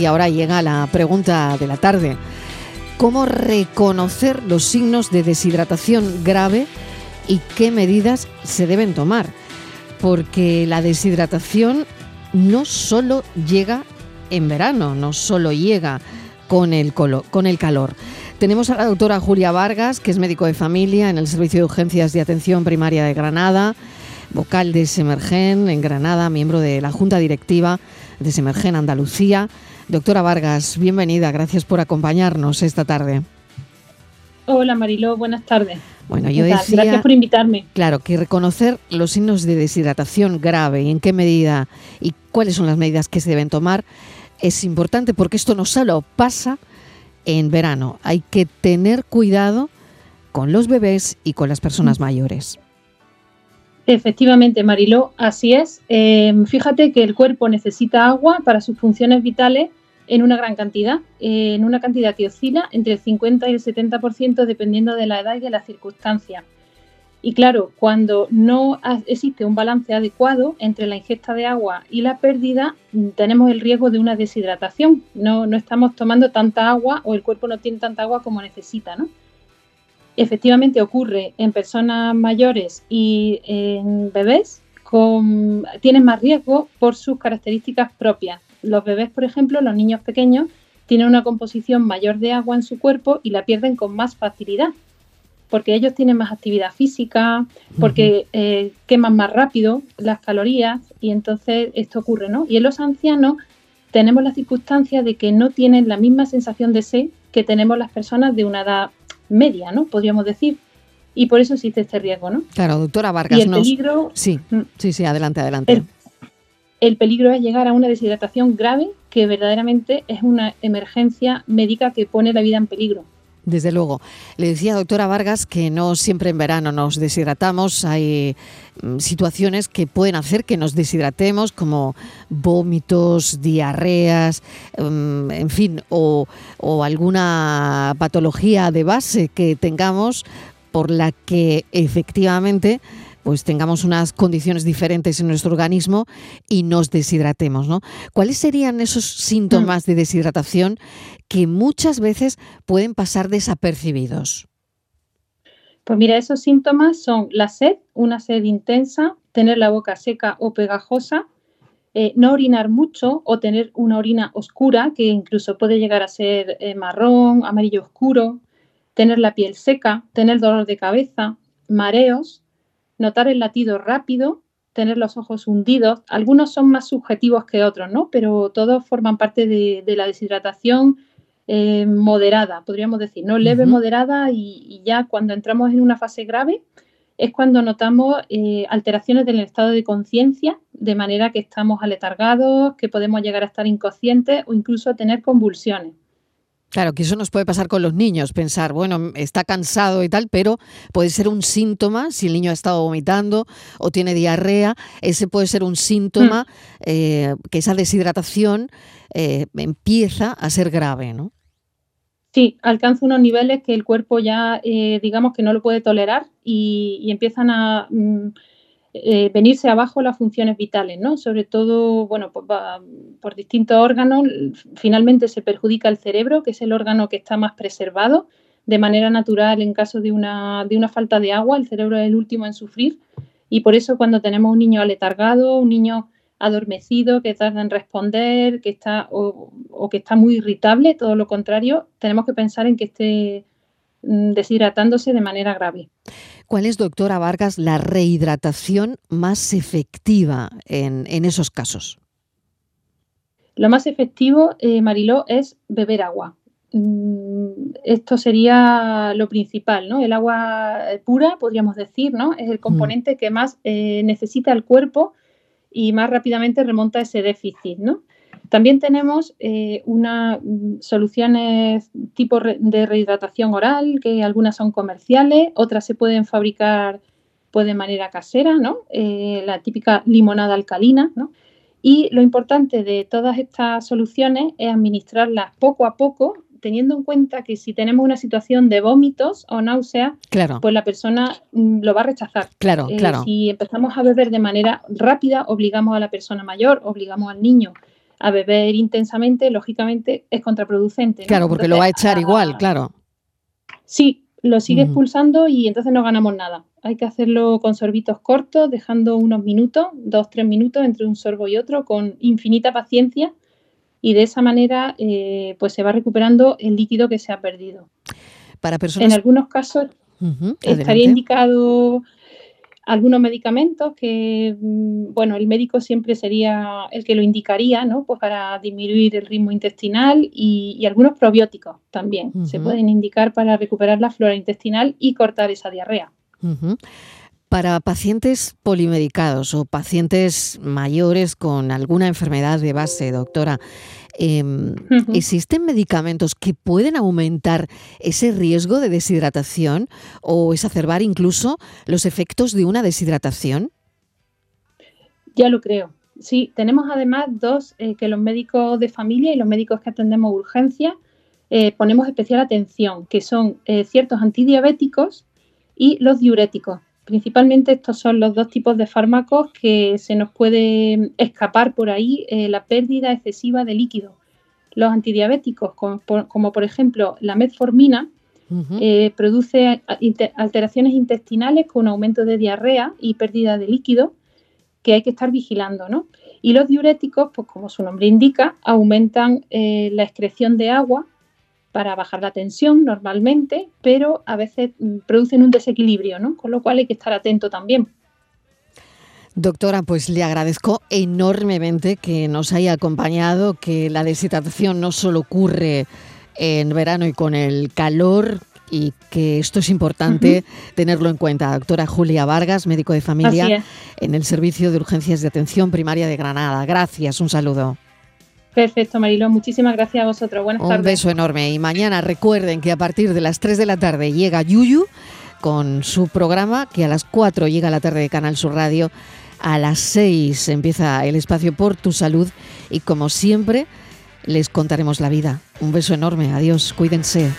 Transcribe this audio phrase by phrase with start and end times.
[0.00, 2.16] Y ahora llega la pregunta de la tarde.
[2.98, 6.68] ¿Cómo reconocer los signos de deshidratación grave
[7.26, 9.26] y qué medidas se deben tomar?
[10.00, 11.84] Porque la deshidratación
[12.32, 13.82] no solo llega
[14.30, 16.00] en verano, no solo llega
[16.46, 17.94] con el, con el calor.
[18.38, 21.64] Tenemos a la doctora Julia Vargas, que es médico de familia en el Servicio de
[21.64, 23.74] Urgencias de Atención Primaria de Granada,
[24.30, 27.80] vocal de Semergen en Granada, miembro de la Junta Directiva
[28.20, 29.48] de Semergen Andalucía.
[29.88, 33.22] Doctora Vargas, bienvenida, gracias por acompañarnos esta tarde.
[34.44, 35.78] Hola Mariló, buenas tardes.
[36.10, 37.64] Bueno, yo decía, Gracias por invitarme.
[37.72, 41.68] Claro, que reconocer los signos de deshidratación grave y en qué medida
[42.00, 43.82] y cuáles son las medidas que se deben tomar
[44.40, 46.58] es importante porque esto no solo pasa
[47.24, 49.70] en verano, hay que tener cuidado
[50.32, 52.58] con los bebés y con las personas mayores.
[53.86, 55.80] Efectivamente, Mariló, así es.
[55.88, 59.70] Eh, fíjate que el cuerpo necesita agua para sus funciones vitales
[60.08, 64.46] en una gran cantidad, en una cantidad que oscila entre el 50 y el 70%
[64.46, 66.44] dependiendo de la edad y de las circunstancias.
[67.20, 72.18] Y claro, cuando no existe un balance adecuado entre la ingesta de agua y la
[72.18, 72.76] pérdida,
[73.16, 75.02] tenemos el riesgo de una deshidratación.
[75.14, 78.94] No, no estamos tomando tanta agua o el cuerpo no tiene tanta agua como necesita,
[78.94, 79.08] ¿no?
[80.16, 84.62] Efectivamente ocurre en personas mayores y en bebés,
[85.80, 90.48] tienen más riesgo por sus características propias los bebés, por ejemplo, los niños pequeños,
[90.86, 94.70] tienen una composición mayor de agua en su cuerpo y la pierden con más facilidad,
[95.50, 97.46] porque ellos tienen más actividad física,
[97.78, 102.46] porque eh, queman más rápido las calorías y entonces esto ocurre, ¿no?
[102.48, 103.36] Y en los ancianos
[103.90, 107.90] tenemos la circunstancia de que no tienen la misma sensación de sed que tenemos las
[107.90, 108.90] personas de una edad
[109.28, 109.84] media, ¿no?
[109.84, 110.58] Podríamos decir.
[111.14, 112.44] Y por eso existe este riesgo, ¿no?
[112.54, 113.38] Claro, doctora Vargas.
[113.38, 114.10] Y el peligro...
[114.14, 114.60] Sí, mm.
[114.78, 115.82] sí, sí, adelante, adelante el
[116.96, 122.32] peligro es llegar a una deshidratación grave que verdaderamente es una emergencia médica que pone
[122.32, 123.04] la vida en peligro.
[123.48, 124.02] Desde luego.
[124.36, 127.86] Le decía, doctora Vargas, que no siempre en verano nos deshidratamos.
[127.86, 128.36] Hay
[128.82, 131.96] mm, situaciones que pueden hacer que nos deshidratemos, como
[132.28, 134.42] vómitos, diarreas,
[134.76, 136.26] mm, en fin, o,
[136.58, 140.26] o alguna patología de base que tengamos
[140.70, 142.82] por la que efectivamente
[143.28, 146.06] pues tengamos unas condiciones diferentes en nuestro organismo
[146.48, 147.80] y nos deshidratemos, ¿no?
[148.14, 150.78] ¿Cuáles serían esos síntomas de deshidratación
[151.28, 154.48] que muchas veces pueden pasar desapercibidos?
[155.84, 160.54] Pues mira, esos síntomas son la sed, una sed intensa, tener la boca seca o
[160.54, 161.26] pegajosa,
[161.92, 166.56] eh, no orinar mucho o tener una orina oscura, que incluso puede llegar a ser
[166.60, 168.40] eh, marrón, amarillo oscuro,
[168.94, 171.36] tener la piel seca, tener dolor de cabeza,
[171.68, 172.42] mareos,
[172.98, 174.42] notar el latido rápido,
[174.72, 176.02] tener los ojos hundidos.
[176.08, 178.10] Algunos son más subjetivos que otros, ¿no?
[178.10, 180.98] Pero todos forman parte de, la deshidratación
[181.46, 183.38] eh, moderada, podríamos decir, ¿no?
[183.38, 186.62] Leve, moderada y, ya cuando entramos en una fase grave
[187.16, 192.88] es cuando notamos eh, alteraciones del estado de conciencia, de manera que estamos aletargados, que
[192.88, 195.94] podemos llegar a estar inconscientes o incluso a tener convulsiones.
[196.70, 200.28] Claro, que eso nos puede pasar con los niños, pensar, bueno, está cansado y tal,
[200.30, 200.58] pero
[200.92, 203.46] puede ser un síntoma, si el niño ha estado vomitando
[203.78, 206.82] o tiene diarrea, ese puede ser un síntoma mm.
[206.84, 208.68] eh, que esa deshidratación
[209.14, 211.32] eh, empieza a ser grave, ¿no?
[212.34, 216.26] Sí, alcanza unos niveles que el cuerpo ya, eh, digamos que no lo puede tolerar
[216.44, 217.88] y, empiezan a...
[217.90, 218.28] Mm,
[218.94, 221.16] eh, venirse abajo las funciones vitales, ¿no?
[221.16, 222.46] Sobre todo, bueno, pues
[223.20, 224.24] por distintos órganos,
[224.76, 228.28] finalmente se perjudica el cerebro, que es el órgano que está más preservado
[228.68, 232.06] de manera natural en caso de una, de una falta de agua, el cerebro es
[232.06, 232.98] el último en sufrir
[233.48, 238.60] y por eso cuando tenemos un niño aletargado, un niño adormecido, que tarda en responder,
[238.60, 242.76] que está o, o, que está muy irritable, todo lo contrario, tenemos que pensar en
[242.76, 243.46] que esté
[244.02, 245.88] mm, deshidratándose de manera grave.
[246.48, 251.98] ¿Cuál es, doctora Vargas, la rehidratación más efectiva en, esos casos?
[253.54, 256.36] Lo más efectivo, eh, Mariló, es beber agua.
[256.72, 260.02] Mm, esto sería lo principal, ¿no?
[260.02, 262.32] El agua pura, podríamos decir, ¿no?
[262.32, 262.60] Es el mm.
[262.60, 265.12] componente que más eh, necesita el cuerpo
[265.70, 268.04] y más rápidamente remonta ese déficit, ¿no?
[268.48, 275.84] También tenemos eh, unas mm, soluciones tipo de rehidratación oral, que algunas son comerciales, otras
[275.84, 277.00] se pueden fabricar
[277.50, 278.78] pues, de manera casera, ¿no?
[278.90, 281.10] Eh, la típica limonada alcalina.
[281.14, 281.32] ¿no?
[281.82, 287.42] Y lo importante de todas estas soluciones es administrarlas poco a poco, teniendo en cuenta
[287.42, 290.12] que si tenemos una situación de vómitos o náuseas,
[290.60, 292.48] pues la persona mm, lo va a rechazar.
[292.58, 293.22] Claro, eh, claro.
[293.24, 297.74] Si empezamos a beber de manera rápida, obligamos a la persona mayor, obligamos al niño
[298.20, 301.26] a beber intensamente, lógicamente es contraproducente.
[301.26, 302.92] Claro, porque lo va a echar igual, claro.
[303.84, 306.64] Sí, lo sigue expulsando y entonces no ganamos nada.
[306.82, 311.48] Hay que hacerlo con sorbitos cortos, dejando unos minutos, dos, tres minutos entre un sorbo
[311.48, 313.32] y otro, con infinita paciencia
[314.00, 317.88] y de esa manera eh, pues se va recuperando el líquido que se ha perdido.
[318.60, 319.06] Para personas...
[319.06, 319.86] En algunos casos
[320.62, 322.02] estaría indicado
[322.88, 328.04] algunos medicamentos que, mm, bueno, el médico siempre sería el que lo indicaría, ¿no?
[328.04, 334.00] Pues para disminuir el ritmo intestinal y, algunos probióticos también se pueden indicar para recuperar
[334.00, 336.10] la flora intestinal y cortar esa diarrea.
[337.48, 343.58] Para pacientes polimedicados o pacientes mayores con alguna enfermedad de base, doctora,
[344.18, 344.74] em,
[345.14, 347.68] ¿existen medicamentos que pueden aumentar
[348.00, 349.88] ese riesgo de deshidratación
[350.20, 351.56] o exacerbar incluso
[351.86, 353.70] los efectos de una deshidratación?
[355.34, 355.90] Ya lo creo.
[356.20, 360.34] Sí, tenemos además dos eh, que los médicos de familia y los médicos que atendemos
[360.34, 360.96] urgencia
[361.50, 365.24] eh, ponemos especial atención, que son eh, ciertos antidiabéticos
[365.76, 366.80] y los diuréticos.
[367.08, 372.26] Principalmente estos son los dos tipos de fármacos que se nos puede escapar por ahí
[372.28, 374.12] eh, la pérdida excesiva de líquido.
[374.74, 378.10] Los antidiabéticos, como por, ejemplo la metformina,
[378.78, 379.80] eh, produce
[380.36, 384.12] alteraciones intestinales con aumento de diarrea y pérdida de líquido
[384.82, 385.88] que hay que estar vigilando.
[385.88, 386.08] ¿no?
[386.42, 391.06] Y los diuréticos, pues como su nombre indica, aumentan eh, la excreción de agua
[391.72, 396.36] para bajar la tensión normalmente, pero a veces mm, producen un desequilibrio, ¿no?
[396.36, 397.88] Con lo cual hay que estar atento también.
[399.34, 405.86] Doctora, pues le agradezco enormemente que nos haya acompañado, que la deshidratación no solo ocurre
[406.34, 408.40] en verano y con el calor
[408.70, 410.44] y que esto es importante
[410.74, 411.52] tenerlo en cuenta.
[411.52, 413.64] Doctora Julia Vargas, médico de familia
[413.98, 416.66] en el Servicio de Urgencias de Atención Primaria de Granada.
[416.66, 417.76] Gracias, un saludo.
[418.58, 419.30] Perfecto, Marilo.
[419.30, 420.42] Muchísimas gracias a vosotros.
[420.42, 420.78] Buenas tardes.
[420.78, 421.52] Un beso enorme.
[421.52, 424.86] Y mañana recuerden que a partir de las 3 de la tarde llega Yuyu
[425.40, 428.90] con su programa, que a las 4 llega la tarde de Canal Sur Radio.
[429.38, 432.28] A las 6 empieza el espacio por tu salud.
[432.68, 433.68] Y como siempre,
[434.24, 435.38] les contaremos la vida.
[435.60, 436.34] Un beso enorme.
[436.34, 436.72] Adiós.
[436.72, 437.30] Cuídense.